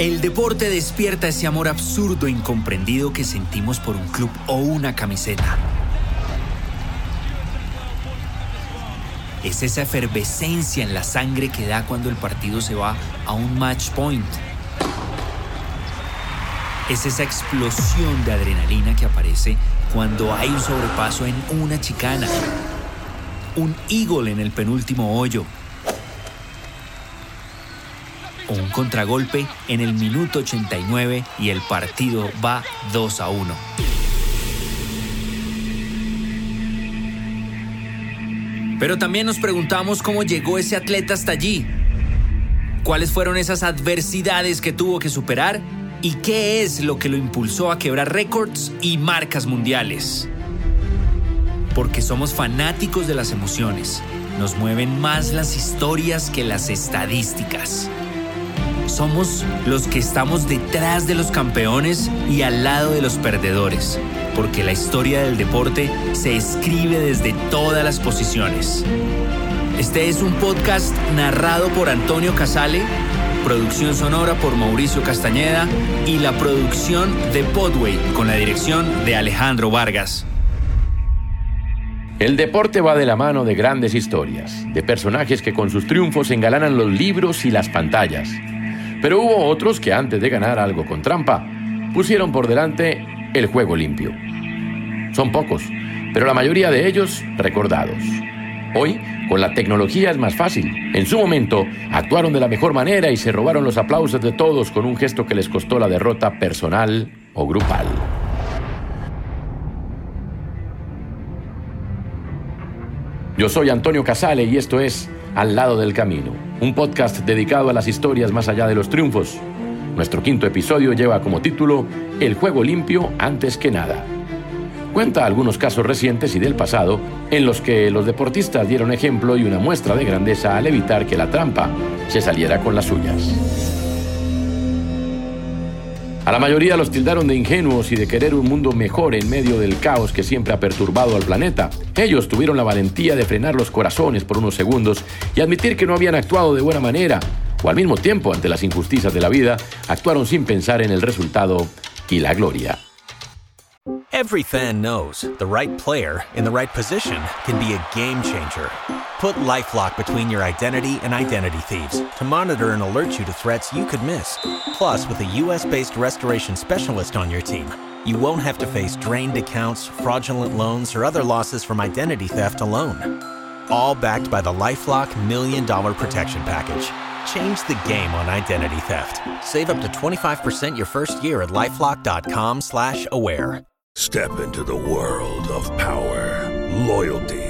El 0.00 0.22
deporte 0.22 0.70
despierta 0.70 1.28
ese 1.28 1.46
amor 1.46 1.68
absurdo 1.68 2.26
e 2.26 2.30
incomprendido 2.30 3.12
que 3.12 3.22
sentimos 3.22 3.80
por 3.80 3.96
un 3.96 4.08
club 4.08 4.30
o 4.46 4.54
una 4.54 4.96
camiseta. 4.96 5.58
Es 9.44 9.62
esa 9.62 9.82
efervescencia 9.82 10.82
en 10.84 10.94
la 10.94 11.04
sangre 11.04 11.50
que 11.50 11.66
da 11.66 11.84
cuando 11.84 12.08
el 12.08 12.16
partido 12.16 12.62
se 12.62 12.74
va 12.74 12.96
a 13.26 13.34
un 13.34 13.58
match 13.58 13.90
point. 13.90 14.24
Es 16.88 17.04
esa 17.04 17.22
explosión 17.22 18.24
de 18.24 18.32
adrenalina 18.32 18.96
que 18.96 19.04
aparece 19.04 19.58
cuando 19.92 20.34
hay 20.34 20.48
un 20.48 20.62
sobrepaso 20.62 21.26
en 21.26 21.34
una 21.60 21.78
chicana. 21.78 22.26
Un 23.54 23.76
eagle 23.90 24.32
en 24.32 24.40
el 24.40 24.50
penúltimo 24.50 25.20
hoyo 25.20 25.44
un 28.58 28.68
contragolpe 28.70 29.46
en 29.68 29.80
el 29.80 29.94
minuto 29.94 30.40
89 30.40 31.24
y 31.38 31.50
el 31.50 31.60
partido 31.68 32.30
va 32.44 32.62
2 32.92 33.20
a 33.20 33.28
1. 33.28 33.54
Pero 38.78 38.96
también 38.96 39.26
nos 39.26 39.38
preguntamos 39.38 40.02
cómo 40.02 40.22
llegó 40.22 40.58
ese 40.58 40.74
atleta 40.74 41.14
hasta 41.14 41.32
allí. 41.32 41.66
¿Cuáles 42.82 43.12
fueron 43.12 43.36
esas 43.36 43.62
adversidades 43.62 44.62
que 44.62 44.72
tuvo 44.72 44.98
que 44.98 45.10
superar? 45.10 45.60
¿Y 46.00 46.14
qué 46.14 46.62
es 46.62 46.80
lo 46.80 46.98
que 46.98 47.10
lo 47.10 47.18
impulsó 47.18 47.70
a 47.70 47.78
quebrar 47.78 48.10
récords 48.10 48.72
y 48.80 48.96
marcas 48.96 49.44
mundiales? 49.44 50.30
Porque 51.74 52.00
somos 52.00 52.32
fanáticos 52.32 53.06
de 53.06 53.14
las 53.14 53.32
emociones. 53.32 54.02
Nos 54.38 54.56
mueven 54.56 54.98
más 54.98 55.34
las 55.34 55.56
historias 55.56 56.30
que 56.30 56.42
las 56.42 56.70
estadísticas. 56.70 57.90
Somos 58.90 59.46
los 59.66 59.86
que 59.86 60.00
estamos 60.00 60.48
detrás 60.48 61.06
de 61.06 61.14
los 61.14 61.30
campeones 61.30 62.10
y 62.28 62.42
al 62.42 62.64
lado 62.64 62.90
de 62.90 63.00
los 63.00 63.14
perdedores, 63.18 64.00
porque 64.34 64.64
la 64.64 64.72
historia 64.72 65.22
del 65.22 65.36
deporte 65.36 65.88
se 66.12 66.36
escribe 66.36 66.98
desde 66.98 67.32
todas 67.50 67.84
las 67.84 68.00
posiciones. 68.00 68.84
Este 69.78 70.08
es 70.08 70.20
un 70.22 70.32
podcast 70.34 70.92
narrado 71.14 71.68
por 71.68 71.88
Antonio 71.88 72.34
Casale, 72.34 72.82
producción 73.44 73.94
sonora 73.94 74.34
por 74.34 74.56
Mauricio 74.56 75.02
Castañeda 75.02 75.68
y 76.04 76.18
la 76.18 76.32
producción 76.32 77.14
de 77.32 77.44
Podway 77.44 77.96
con 78.14 78.26
la 78.26 78.34
dirección 78.34 79.04
de 79.04 79.14
Alejandro 79.14 79.70
Vargas. 79.70 80.26
El 82.18 82.36
deporte 82.36 82.80
va 82.80 82.96
de 82.96 83.06
la 83.06 83.16
mano 83.16 83.44
de 83.44 83.54
grandes 83.54 83.94
historias, 83.94 84.66
de 84.74 84.82
personajes 84.82 85.40
que 85.40 85.54
con 85.54 85.70
sus 85.70 85.86
triunfos 85.86 86.30
engalanan 86.32 86.76
los 86.76 86.90
libros 86.90 87.46
y 87.46 87.50
las 87.50 87.70
pantallas 87.70 88.28
pero 89.02 89.20
hubo 89.20 89.46
otros 89.46 89.80
que 89.80 89.92
antes 89.92 90.20
de 90.20 90.28
ganar 90.28 90.58
algo 90.58 90.84
con 90.84 91.02
trampa, 91.02 91.46
pusieron 91.94 92.32
por 92.32 92.46
delante 92.46 93.04
el 93.34 93.46
juego 93.46 93.76
limpio. 93.76 94.12
Son 95.12 95.32
pocos, 95.32 95.62
pero 96.12 96.26
la 96.26 96.34
mayoría 96.34 96.70
de 96.70 96.86
ellos 96.86 97.22
recordados. 97.36 98.02
Hoy, 98.74 99.00
con 99.28 99.40
la 99.40 99.52
tecnología 99.54 100.10
es 100.10 100.18
más 100.18 100.34
fácil. 100.36 100.72
En 100.94 101.06
su 101.06 101.18
momento, 101.18 101.66
actuaron 101.90 102.32
de 102.32 102.40
la 102.40 102.48
mejor 102.48 102.72
manera 102.72 103.10
y 103.10 103.16
se 103.16 103.32
robaron 103.32 103.64
los 103.64 103.76
aplausos 103.76 104.20
de 104.20 104.32
todos 104.32 104.70
con 104.70 104.84
un 104.84 104.96
gesto 104.96 105.26
que 105.26 105.34
les 105.34 105.48
costó 105.48 105.78
la 105.78 105.88
derrota 105.88 106.38
personal 106.38 107.10
o 107.34 107.46
grupal. 107.46 107.86
Yo 113.36 113.48
soy 113.48 113.70
Antonio 113.70 114.04
Casale 114.04 114.44
y 114.44 114.56
esto 114.56 114.80
es 114.80 115.10
Al 115.34 115.56
lado 115.56 115.78
del 115.78 115.94
camino, 115.94 116.32
un 116.60 116.74
podcast 116.74 117.20
dedicado 117.20 117.70
a 117.70 117.72
las 117.72 117.88
historias 117.88 118.32
más 118.32 118.48
allá 118.48 118.66
de 118.66 118.74
los 118.74 118.90
triunfos. 118.90 119.38
Nuestro 119.96 120.22
quinto 120.22 120.46
episodio 120.46 120.92
lleva 120.92 121.20
como 121.20 121.40
título 121.40 121.86
El 122.20 122.34
juego 122.34 122.62
limpio 122.62 123.10
antes 123.18 123.56
que 123.56 123.70
nada. 123.70 124.04
Cuenta 124.92 125.24
algunos 125.24 125.56
casos 125.56 125.86
recientes 125.86 126.34
y 126.34 126.38
del 126.38 126.54
pasado 126.54 127.00
en 127.30 127.46
los 127.46 127.60
que 127.60 127.90
los 127.90 128.04
deportistas 128.04 128.68
dieron 128.68 128.92
ejemplo 128.92 129.36
y 129.36 129.44
una 129.44 129.58
muestra 129.58 129.94
de 129.94 130.04
grandeza 130.04 130.56
al 130.56 130.66
evitar 130.66 131.06
que 131.06 131.16
la 131.16 131.30
trampa 131.30 131.70
se 132.08 132.20
saliera 132.20 132.60
con 132.60 132.74
las 132.74 132.86
suyas. 132.86 133.79
A 136.30 136.32
la 136.32 136.38
mayoría 136.38 136.76
los 136.76 136.92
tildaron 136.92 137.26
de 137.26 137.34
ingenuos 137.34 137.90
y 137.90 137.96
de 137.96 138.06
querer 138.06 138.36
un 138.36 138.46
mundo 138.48 138.70
mejor 138.70 139.16
en 139.16 139.28
medio 139.28 139.58
del 139.58 139.80
caos 139.80 140.12
que 140.12 140.22
siempre 140.22 140.54
ha 140.54 140.60
perturbado 140.60 141.16
al 141.16 141.24
planeta. 141.24 141.70
Ellos 141.96 142.28
tuvieron 142.28 142.56
la 142.56 142.62
valentía 142.62 143.16
de 143.16 143.24
frenar 143.24 143.56
los 143.56 143.72
corazones 143.72 144.22
por 144.22 144.38
unos 144.38 144.54
segundos 144.54 145.02
y 145.34 145.40
admitir 145.40 145.76
que 145.76 145.86
no 145.86 145.94
habían 145.96 146.14
actuado 146.14 146.54
de 146.54 146.62
buena 146.62 146.78
manera, 146.78 147.18
o 147.64 147.68
al 147.68 147.74
mismo 147.74 147.96
tiempo, 147.96 148.32
ante 148.32 148.48
las 148.48 148.62
injusticias 148.62 149.12
de 149.12 149.20
la 149.20 149.28
vida, 149.28 149.56
actuaron 149.88 150.24
sin 150.24 150.44
pensar 150.44 150.82
en 150.82 150.92
el 150.92 151.02
resultado 151.02 151.66
y 152.08 152.20
la 152.20 152.32
gloria. 152.32 152.78
Every 154.12 154.44
fan 154.44 154.80
knows 154.80 155.22
the 155.38 155.46
right 155.46 155.76
player 155.78 156.24
in 156.36 156.44
the 156.44 156.50
right 156.52 156.72
position 156.72 157.20
can 157.44 157.58
be 157.58 157.74
a 157.74 157.84
game 157.92 158.22
changer. 158.22 158.70
Put 159.18 159.34
LifeLock 159.36 159.96
between 159.96 160.30
your 160.30 160.44
identity 160.44 161.00
and 161.02 161.12
identity 161.12 161.58
thieves 161.58 162.02
to 162.18 162.24
monitor 162.24 162.70
and 162.70 162.82
alert 162.82 163.18
you 163.18 163.24
to 163.24 163.32
threats 163.32 163.72
you 163.72 163.84
could 163.84 164.02
miss. 164.04 164.38
Plus, 164.80 165.06
with 165.08 165.20
a 165.20 165.26
US-based 165.44 165.94
restoration 165.98 166.56
specialist 166.56 167.14
on 167.14 167.30
your 167.30 167.42
team, 167.42 167.70
you 168.06 168.16
won't 168.16 168.40
have 168.40 168.56
to 168.56 168.66
face 168.66 168.96
drained 168.96 169.36
accounts, 169.36 169.86
fraudulent 169.86 170.56
loans, 170.56 170.94
or 170.94 171.04
other 171.04 171.22
losses 171.22 171.62
from 171.62 171.82
identity 171.82 172.26
theft 172.26 172.62
alone. 172.62 173.22
All 173.68 173.94
backed 173.94 174.30
by 174.30 174.40
the 174.40 174.50
LifeLock 174.50 175.10
Million 175.28 175.66
Dollar 175.66 175.92
Protection 175.92 176.42
Package. 176.44 176.88
Change 177.30 177.60
the 177.68 177.78
game 177.86 178.14
on 178.14 178.30
identity 178.30 178.80
theft. 178.88 179.20
Save 179.44 179.68
up 179.68 179.82
to 179.82 179.88
25% 179.88 180.74
your 180.78 180.86
first 180.86 181.22
year 181.22 181.42
at 181.42 181.50
lifelock.com 181.50 182.62
slash 182.62 183.06
aware. 183.12 183.62
Step 183.96 184.40
into 184.40 184.64
the 184.64 184.74
world 184.74 185.46
of 185.48 185.66
power, 185.76 186.48
loyalty, 186.86 187.49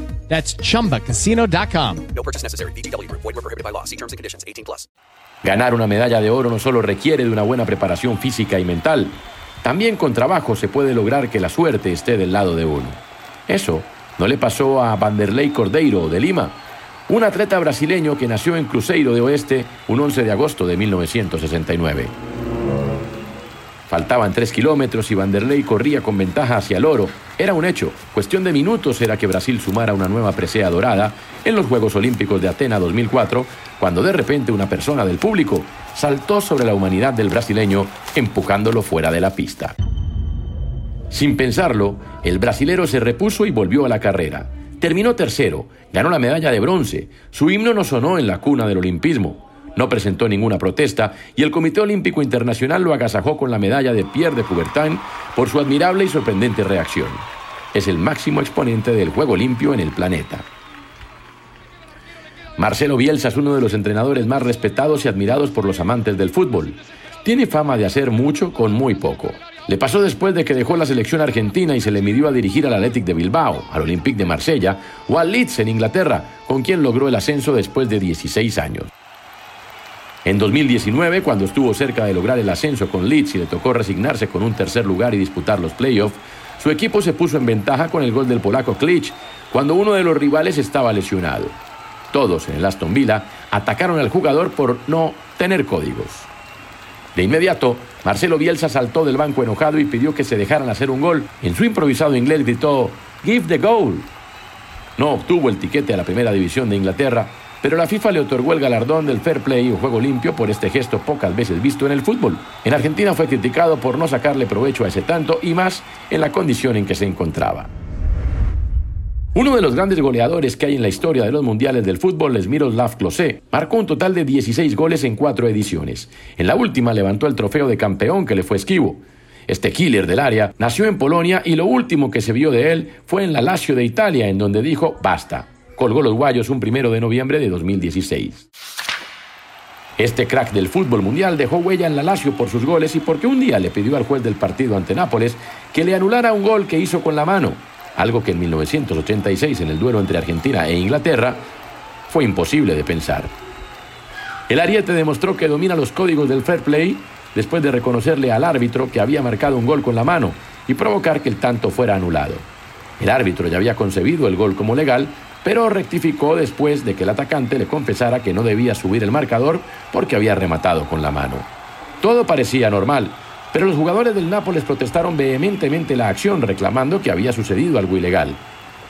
That's 0.31 0.55
chumbacasino.com. 0.55 1.97
No 2.15 2.23
purchase 2.23 2.41
necessary. 2.41 2.71
Group. 2.71 3.21
Void 3.21 3.35
were 3.35 3.41
prohibited 3.41 3.65
by 3.65 3.71
law. 3.71 3.83
Terms 3.83 4.13
and 4.13 4.17
conditions. 4.17 4.45
18 4.47 4.63
plus. 4.63 4.87
Ganar 5.43 5.73
una 5.73 5.87
medalla 5.87 6.21
de 6.21 6.29
oro 6.29 6.49
no 6.49 6.57
solo 6.57 6.81
requiere 6.81 7.25
de 7.25 7.29
una 7.29 7.41
buena 7.41 7.65
preparación 7.65 8.17
física 8.17 8.57
y 8.59 8.63
mental, 8.63 9.07
también 9.61 9.97
con 9.97 10.13
trabajo 10.13 10.55
se 10.55 10.69
puede 10.69 10.93
lograr 10.93 11.29
que 11.29 11.39
la 11.39 11.49
suerte 11.49 11.91
esté 11.91 12.15
del 12.15 12.31
lado 12.31 12.55
de 12.55 12.63
uno. 12.63 12.85
Eso 13.47 13.81
no 14.19 14.27
le 14.27 14.37
pasó 14.37 14.81
a 14.81 14.95
Vanderlei 14.95 15.49
Cordeiro 15.49 16.07
de 16.07 16.19
Lima, 16.19 16.49
un 17.09 17.23
atleta 17.23 17.59
brasileño 17.59 18.17
que 18.17 18.27
nació 18.27 18.55
en 18.55 18.65
Cruzeiro 18.65 19.13
de 19.13 19.21
Oeste 19.21 19.65
un 19.87 19.99
11 19.99 20.23
de 20.23 20.31
agosto 20.31 20.65
de 20.65 20.77
1969. 20.77 22.07
Faltaban 23.91 24.31
tres 24.31 24.53
kilómetros 24.53 25.11
y 25.11 25.15
Vanderlei 25.15 25.63
corría 25.63 25.99
con 25.99 26.17
ventaja 26.17 26.55
hacia 26.55 26.77
el 26.77 26.85
oro. 26.85 27.09
Era 27.37 27.53
un 27.53 27.65
hecho. 27.65 27.91
Cuestión 28.13 28.41
de 28.41 28.53
minutos 28.53 29.01
era 29.01 29.17
que 29.17 29.27
Brasil 29.27 29.59
sumara 29.59 29.93
una 29.93 30.07
nueva 30.07 30.31
presea 30.31 30.69
dorada 30.69 31.11
en 31.43 31.55
los 31.55 31.65
Juegos 31.65 31.97
Olímpicos 31.97 32.41
de 32.41 32.47
Atena 32.47 32.79
2004, 32.79 33.45
cuando 33.81 34.01
de 34.01 34.13
repente 34.13 34.53
una 34.53 34.69
persona 34.69 35.05
del 35.05 35.17
público 35.17 35.61
saltó 35.93 36.39
sobre 36.39 36.63
la 36.63 36.73
humanidad 36.73 37.13
del 37.13 37.27
brasileño, 37.27 37.85
empujándolo 38.15 38.81
fuera 38.81 39.11
de 39.11 39.19
la 39.19 39.35
pista. 39.35 39.75
Sin 41.09 41.35
pensarlo, 41.35 41.97
el 42.23 42.39
brasilero 42.39 42.87
se 42.87 43.01
repuso 43.01 43.45
y 43.45 43.51
volvió 43.51 43.85
a 43.85 43.89
la 43.89 43.99
carrera. 43.99 44.51
Terminó 44.79 45.15
tercero, 45.15 45.67
ganó 45.91 46.09
la 46.09 46.17
medalla 46.17 46.49
de 46.49 46.61
bronce. 46.61 47.09
Su 47.29 47.49
himno 47.49 47.73
no 47.73 47.83
sonó 47.83 48.17
en 48.17 48.27
la 48.27 48.37
cuna 48.37 48.67
del 48.67 48.77
olimpismo. 48.77 49.50
No 49.75 49.89
presentó 49.89 50.27
ninguna 50.27 50.57
protesta 50.57 51.13
y 51.35 51.43
el 51.43 51.51
Comité 51.51 51.81
Olímpico 51.81 52.21
Internacional 52.21 52.83
lo 52.83 52.93
agasajó 52.93 53.37
con 53.37 53.51
la 53.51 53.59
medalla 53.59 53.93
de 53.93 54.03
Pierre 54.03 54.35
de 54.35 54.43
Coubertin 54.43 54.99
por 55.35 55.49
su 55.49 55.59
admirable 55.59 56.03
y 56.03 56.07
sorprendente 56.07 56.63
reacción. 56.63 57.07
Es 57.73 57.87
el 57.87 57.97
máximo 57.97 58.41
exponente 58.41 58.91
del 58.91 59.09
juego 59.09 59.35
limpio 59.35 59.73
en 59.73 59.79
el 59.79 59.91
planeta. 59.91 60.39
Marcelo 62.57 62.97
Bielsa 62.97 63.29
es 63.29 63.37
uno 63.37 63.55
de 63.55 63.61
los 63.61 63.73
entrenadores 63.73 64.27
más 64.27 64.41
respetados 64.41 65.05
y 65.05 65.07
admirados 65.07 65.51
por 65.51 65.65
los 65.65 65.79
amantes 65.79 66.17
del 66.17 66.29
fútbol. 66.29 66.73
Tiene 67.23 67.47
fama 67.47 67.77
de 67.77 67.85
hacer 67.85 68.11
mucho 68.11 68.51
con 68.51 68.73
muy 68.73 68.95
poco. 68.95 69.31
Le 69.67 69.77
pasó 69.77 70.01
después 70.01 70.35
de 70.35 70.43
que 70.43 70.53
dejó 70.53 70.75
la 70.75 70.85
selección 70.85 71.21
argentina 71.21 71.75
y 71.75 71.81
se 71.81 71.91
le 71.91 72.01
midió 72.01 72.27
a 72.27 72.31
dirigir 72.31 72.67
al 72.67 72.73
Athletic 72.73 73.05
de 73.05 73.13
Bilbao, 73.13 73.63
al 73.71 73.83
Olympique 73.83 74.17
de 74.17 74.25
Marsella 74.25 74.77
o 75.07 75.17
al 75.17 75.31
Leeds 75.31 75.59
en 75.59 75.69
Inglaterra, 75.69 76.23
con 76.47 76.61
quien 76.61 76.83
logró 76.83 77.07
el 77.07 77.15
ascenso 77.15 77.53
después 77.53 77.87
de 77.87 77.99
16 77.99 78.57
años. 78.57 79.00
En 80.23 80.37
2019, 80.37 81.23
cuando 81.23 81.45
estuvo 81.45 81.73
cerca 81.73 82.05
de 82.05 82.13
lograr 82.13 82.37
el 82.37 82.49
ascenso 82.49 82.87
con 82.89 83.09
Leeds 83.09 83.35
y 83.35 83.37
le 83.39 83.47
tocó 83.47 83.73
resignarse 83.73 84.27
con 84.27 84.43
un 84.43 84.53
tercer 84.53 84.85
lugar 84.85 85.15
y 85.15 85.17
disputar 85.17 85.59
los 85.59 85.73
playoffs, 85.73 86.15
su 86.61 86.69
equipo 86.69 87.01
se 87.01 87.13
puso 87.13 87.37
en 87.37 87.45
ventaja 87.47 87.89
con 87.89 88.03
el 88.03 88.11
gol 88.11 88.27
del 88.27 88.39
polaco 88.39 88.75
Klitsch, 88.75 89.11
cuando 89.51 89.73
uno 89.73 89.93
de 89.93 90.03
los 90.03 90.15
rivales 90.15 90.59
estaba 90.59 90.93
lesionado. 90.93 91.47
Todos 92.13 92.49
en 92.49 92.57
el 92.57 92.65
Aston 92.65 92.93
Villa 92.93 93.23
atacaron 93.49 93.97
al 93.97 94.09
jugador 94.09 94.51
por 94.51 94.77
no 94.85 95.13
tener 95.39 95.65
códigos. 95.65 96.05
De 97.15 97.23
inmediato, 97.23 97.75
Marcelo 98.05 98.37
Bielsa 98.37 98.69
saltó 98.69 99.03
del 99.03 99.17
banco 99.17 99.41
enojado 99.41 99.79
y 99.79 99.85
pidió 99.85 100.13
que 100.13 100.23
se 100.23 100.37
dejaran 100.37 100.69
hacer 100.69 100.91
un 100.91 101.01
gol. 101.01 101.25
En 101.41 101.55
su 101.55 101.65
improvisado 101.65 102.15
inglés 102.15 102.43
gritó, 102.43 102.91
Give 103.23 103.47
the 103.47 103.57
goal. 103.57 103.95
No 104.99 105.13
obtuvo 105.13 105.49
el 105.49 105.57
tiquete 105.57 105.95
a 105.95 105.97
la 105.97 106.03
primera 106.03 106.31
división 106.31 106.69
de 106.69 106.75
Inglaterra, 106.75 107.27
pero 107.61 107.77
la 107.77 107.87
FIFA 107.87 108.11
le 108.11 108.19
otorgó 108.19 108.53
el 108.53 108.59
galardón 108.59 109.05
del 109.05 109.19
fair 109.19 109.41
play 109.41 109.71
o 109.71 109.77
juego 109.77 109.99
limpio 109.99 110.35
por 110.35 110.49
este 110.49 110.69
gesto 110.69 110.99
pocas 110.99 111.35
veces 111.35 111.61
visto 111.61 111.85
en 111.85 111.91
el 111.91 112.01
fútbol. 112.01 112.37
En 112.65 112.73
Argentina 112.73 113.13
fue 113.13 113.27
criticado 113.27 113.77
por 113.77 113.97
no 113.97 114.07
sacarle 114.07 114.45
provecho 114.45 114.83
a 114.83 114.87
ese 114.87 115.01
tanto 115.01 115.39
y 115.41 115.53
más 115.53 115.83
en 116.09 116.21
la 116.21 116.31
condición 116.31 116.75
en 116.75 116.85
que 116.85 116.95
se 116.95 117.05
encontraba. 117.05 117.67
Uno 119.33 119.55
de 119.55 119.61
los 119.61 119.75
grandes 119.75 120.01
goleadores 120.01 120.57
que 120.57 120.65
hay 120.65 120.75
en 120.75 120.81
la 120.81 120.89
historia 120.89 121.23
de 121.23 121.31
los 121.31 121.41
mundiales 121.41 121.85
del 121.85 121.99
fútbol 121.99 122.35
es 122.35 122.49
Miroslav 122.49 122.97
Klose. 122.97 123.43
Marcó 123.49 123.77
un 123.77 123.85
total 123.85 124.13
de 124.13 124.25
16 124.25 124.75
goles 124.75 125.05
en 125.05 125.15
cuatro 125.15 125.47
ediciones. 125.47 126.09
En 126.37 126.47
la 126.47 126.55
última 126.55 126.93
levantó 126.93 127.27
el 127.27 127.35
trofeo 127.35 127.69
de 127.69 127.77
campeón 127.77 128.25
que 128.25 128.35
le 128.35 128.43
fue 128.43 128.57
esquivo. 128.57 128.99
Este 129.47 129.71
killer 129.71 130.05
del 130.05 130.19
área 130.19 130.53
nació 130.57 130.83
en 130.85 130.97
Polonia 130.97 131.41
y 131.45 131.55
lo 131.55 131.65
último 131.65 132.11
que 132.11 132.19
se 132.19 132.33
vio 132.33 132.51
de 132.51 132.73
él 132.73 132.89
fue 133.05 133.23
en 133.23 133.31
la 133.31 133.41
Lazio 133.41 133.73
de 133.73 133.85
Italia, 133.85 134.27
en 134.27 134.37
donde 134.37 134.61
dijo 134.61 134.97
basta. 135.01 135.47
Colgó 135.81 136.03
los 136.03 136.13
guayos 136.13 136.51
un 136.51 136.59
primero 136.59 136.91
de 136.91 137.01
noviembre 137.01 137.39
de 137.39 137.49
2016. 137.49 138.49
Este 139.97 140.27
crack 140.27 140.51
del 140.51 140.67
fútbol 140.67 141.01
mundial 141.01 141.37
dejó 141.37 141.57
huella 141.57 141.87
en 141.87 141.95
la 141.95 142.03
Lazio 142.03 142.33
por 142.33 142.49
sus 142.49 142.67
goles 142.67 142.95
y 142.95 142.99
porque 142.99 143.25
un 143.25 143.39
día 143.39 143.57
le 143.57 143.71
pidió 143.71 143.97
al 143.97 144.03
juez 144.03 144.21
del 144.21 144.35
partido 144.35 144.77
ante 144.77 144.93
Nápoles 144.93 145.35
que 145.73 145.83
le 145.83 145.95
anulara 145.95 146.33
un 146.33 146.43
gol 146.43 146.67
que 146.67 146.77
hizo 146.77 147.01
con 147.01 147.15
la 147.15 147.25
mano, 147.25 147.53
algo 147.97 148.23
que 148.23 148.29
en 148.29 148.39
1986 148.41 149.61
en 149.61 149.69
el 149.69 149.79
duelo 149.79 149.99
entre 149.99 150.19
Argentina 150.19 150.67
e 150.67 150.77
Inglaterra 150.77 151.33
fue 152.09 152.25
imposible 152.25 152.75
de 152.75 152.83
pensar. 152.83 153.23
El 154.49 154.59
ariete 154.59 154.93
demostró 154.93 155.35
que 155.35 155.47
domina 155.47 155.75
los 155.75 155.91
códigos 155.91 156.29
del 156.29 156.43
fair 156.43 156.59
play 156.59 156.95
después 157.33 157.63
de 157.63 157.71
reconocerle 157.71 158.31
al 158.31 158.43
árbitro 158.43 158.91
que 158.91 159.01
había 159.01 159.23
marcado 159.23 159.57
un 159.57 159.65
gol 159.65 159.81
con 159.81 159.95
la 159.95 160.03
mano 160.03 160.31
y 160.67 160.75
provocar 160.75 161.21
que 161.21 161.29
el 161.29 161.37
tanto 161.37 161.71
fuera 161.71 161.95
anulado. 161.95 162.35
El 162.99 163.09
árbitro 163.09 163.47
ya 163.47 163.57
había 163.57 163.75
concebido 163.75 164.27
el 164.27 164.35
gol 164.35 164.55
como 164.55 164.75
legal, 164.75 165.07
pero 165.43 165.69
rectificó 165.69 166.35
después 166.35 166.85
de 166.85 166.95
que 166.95 167.03
el 167.03 167.09
atacante 167.09 167.57
le 167.57 167.65
confesara 167.65 168.21
que 168.21 168.33
no 168.33 168.43
debía 168.43 168.75
subir 168.75 169.03
el 169.03 169.11
marcador 169.11 169.59
porque 169.91 170.15
había 170.15 170.35
rematado 170.35 170.85
con 170.85 171.01
la 171.01 171.11
mano. 171.11 171.35
Todo 172.01 172.25
parecía 172.25 172.69
normal, 172.69 173.11
pero 173.53 173.65
los 173.65 173.75
jugadores 173.75 174.15
del 174.15 174.29
Nápoles 174.29 174.63
protestaron 174.63 175.17
vehementemente 175.17 175.95
la 175.95 176.09
acción 176.09 176.41
reclamando 176.41 177.01
que 177.01 177.11
había 177.11 177.33
sucedido 177.33 177.79
algo 177.79 177.97
ilegal. 177.97 178.35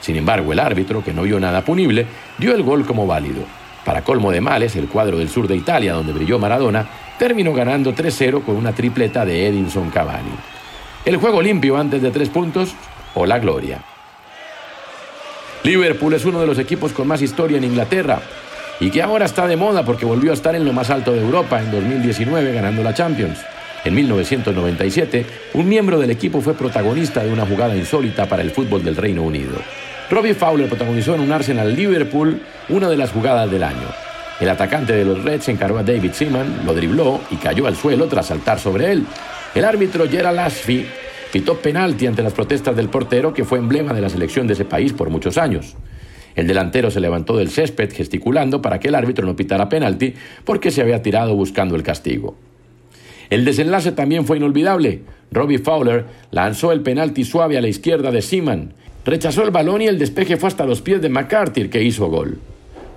Sin 0.00 0.16
embargo, 0.16 0.52
el 0.52 0.58
árbitro, 0.58 1.02
que 1.02 1.12
no 1.12 1.22
vio 1.22 1.38
nada 1.38 1.64
punible, 1.64 2.06
dio 2.38 2.54
el 2.54 2.62
gol 2.62 2.84
como 2.84 3.06
válido. 3.06 3.44
Para 3.84 4.02
colmo 4.02 4.30
de 4.30 4.40
males, 4.40 4.76
el 4.76 4.88
cuadro 4.88 5.18
del 5.18 5.28
sur 5.28 5.48
de 5.48 5.56
Italia, 5.56 5.94
donde 5.94 6.12
brilló 6.12 6.38
Maradona, 6.38 6.86
terminó 7.18 7.52
ganando 7.52 7.94
3-0 7.94 8.42
con 8.44 8.56
una 8.56 8.72
tripleta 8.72 9.24
de 9.24 9.46
Edinson 9.46 9.90
Cavani. 9.90 10.32
El 11.04 11.16
juego 11.16 11.42
limpio 11.42 11.76
antes 11.76 12.00
de 12.00 12.10
tres 12.10 12.28
puntos 12.28 12.74
o 13.14 13.26
la 13.26 13.38
gloria. 13.38 13.80
Liverpool 15.64 16.14
es 16.14 16.24
uno 16.24 16.40
de 16.40 16.46
los 16.46 16.58
equipos 16.58 16.92
con 16.92 17.06
más 17.06 17.22
historia 17.22 17.58
en 17.58 17.64
Inglaterra 17.64 18.20
y 18.80 18.90
que 18.90 19.00
ahora 19.00 19.26
está 19.26 19.46
de 19.46 19.56
moda 19.56 19.84
porque 19.84 20.04
volvió 20.04 20.32
a 20.32 20.34
estar 20.34 20.56
en 20.56 20.64
lo 20.64 20.72
más 20.72 20.90
alto 20.90 21.12
de 21.12 21.20
Europa 21.20 21.60
en 21.60 21.70
2019 21.70 22.52
ganando 22.52 22.82
la 22.82 22.94
Champions. 22.94 23.38
En 23.84 23.94
1997, 23.94 25.24
un 25.54 25.68
miembro 25.68 26.00
del 26.00 26.10
equipo 26.10 26.40
fue 26.40 26.54
protagonista 26.54 27.22
de 27.22 27.32
una 27.32 27.46
jugada 27.46 27.76
insólita 27.76 28.26
para 28.26 28.42
el 28.42 28.50
fútbol 28.50 28.82
del 28.82 28.96
Reino 28.96 29.22
Unido. 29.22 29.54
Robbie 30.10 30.34
Fowler 30.34 30.68
protagonizó 30.68 31.14
en 31.14 31.20
un 31.20 31.32
Arsenal 31.32 31.74
Liverpool 31.74 32.40
una 32.68 32.88
de 32.88 32.96
las 32.96 33.12
jugadas 33.12 33.50
del 33.50 33.62
año. 33.62 33.86
El 34.40 34.48
atacante 34.48 34.92
de 34.92 35.04
los 35.04 35.22
Reds 35.22 35.48
encaró 35.48 35.78
a 35.78 35.84
David 35.84 36.12
Seaman, 36.12 36.62
lo 36.66 36.74
dribló 36.74 37.20
y 37.30 37.36
cayó 37.36 37.68
al 37.68 37.76
suelo 37.76 38.06
tras 38.08 38.26
saltar 38.26 38.58
sobre 38.58 38.90
él. 38.90 39.04
El 39.54 39.64
árbitro 39.64 40.08
Gerald 40.08 40.40
Ashby 40.40 40.86
pitó 41.32 41.56
penalti 41.56 42.06
ante 42.06 42.22
las 42.22 42.34
protestas 42.34 42.76
del 42.76 42.90
portero 42.90 43.32
que 43.32 43.44
fue 43.44 43.58
emblema 43.58 43.94
de 43.94 44.02
la 44.02 44.10
selección 44.10 44.46
de 44.46 44.52
ese 44.52 44.66
país 44.66 44.92
por 44.92 45.08
muchos 45.08 45.38
años. 45.38 45.74
El 46.36 46.46
delantero 46.46 46.90
se 46.90 47.00
levantó 47.00 47.36
del 47.36 47.48
césped 47.48 47.90
gesticulando 47.92 48.60
para 48.60 48.78
que 48.78 48.88
el 48.88 48.94
árbitro 48.94 49.26
no 49.26 49.34
pitara 49.34 49.68
penalti 49.68 50.14
porque 50.44 50.70
se 50.70 50.82
había 50.82 51.02
tirado 51.02 51.34
buscando 51.34 51.74
el 51.74 51.82
castigo. 51.82 52.36
El 53.30 53.46
desenlace 53.46 53.92
también 53.92 54.26
fue 54.26 54.36
inolvidable. 54.36 55.02
Robbie 55.30 55.58
Fowler 55.58 56.04
lanzó 56.30 56.70
el 56.70 56.82
penalti 56.82 57.24
suave 57.24 57.56
a 57.56 57.62
la 57.62 57.68
izquierda 57.68 58.10
de 58.10 58.20
Seaman. 58.20 58.74
Rechazó 59.06 59.42
el 59.42 59.50
balón 59.50 59.80
y 59.80 59.86
el 59.86 59.98
despeje 59.98 60.36
fue 60.36 60.48
hasta 60.48 60.66
los 60.66 60.82
pies 60.82 61.00
de 61.00 61.08
McCarthy, 61.08 61.68
que 61.68 61.82
hizo 61.82 62.08
gol. 62.08 62.38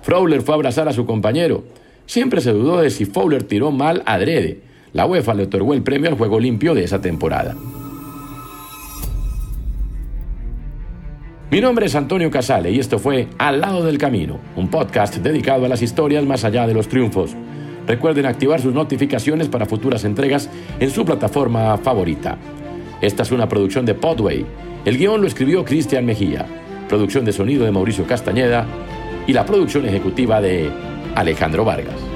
Fowler 0.02 0.42
fue 0.42 0.54
a 0.54 0.56
abrazar 0.56 0.88
a 0.88 0.92
su 0.92 1.06
compañero. 1.06 1.64
Siempre 2.04 2.42
se 2.42 2.52
dudó 2.52 2.82
de 2.82 2.90
si 2.90 3.06
Fowler 3.06 3.44
tiró 3.44 3.72
mal 3.72 4.02
adrede. 4.04 4.60
La 4.92 5.06
UEFA 5.06 5.34
le 5.34 5.44
otorgó 5.44 5.72
el 5.72 5.82
premio 5.82 6.10
al 6.10 6.16
juego 6.16 6.38
limpio 6.38 6.74
de 6.74 6.84
esa 6.84 7.00
temporada. 7.00 7.56
Mi 11.56 11.62
nombre 11.62 11.86
es 11.86 11.94
Antonio 11.94 12.30
Casale 12.30 12.70
y 12.70 12.78
esto 12.78 12.98
fue 12.98 13.28
Al 13.38 13.62
lado 13.62 13.82
del 13.82 13.96
camino, 13.96 14.38
un 14.56 14.68
podcast 14.68 15.16
dedicado 15.16 15.64
a 15.64 15.68
las 15.68 15.80
historias 15.80 16.22
más 16.26 16.44
allá 16.44 16.66
de 16.66 16.74
los 16.74 16.86
triunfos. 16.86 17.34
Recuerden 17.86 18.26
activar 18.26 18.60
sus 18.60 18.74
notificaciones 18.74 19.48
para 19.48 19.64
futuras 19.64 20.04
entregas 20.04 20.50
en 20.78 20.90
su 20.90 21.06
plataforma 21.06 21.78
favorita. 21.78 22.36
Esta 23.00 23.22
es 23.22 23.32
una 23.32 23.48
producción 23.48 23.86
de 23.86 23.94
Podway. 23.94 24.44
El 24.84 24.98
guion 24.98 25.22
lo 25.22 25.26
escribió 25.26 25.64
Cristian 25.64 26.04
Mejía. 26.04 26.44
Producción 26.90 27.24
de 27.24 27.32
sonido 27.32 27.64
de 27.64 27.72
Mauricio 27.72 28.06
Castañeda 28.06 28.66
y 29.26 29.32
la 29.32 29.46
producción 29.46 29.86
ejecutiva 29.86 30.42
de 30.42 30.70
Alejandro 31.14 31.64
Vargas. 31.64 32.15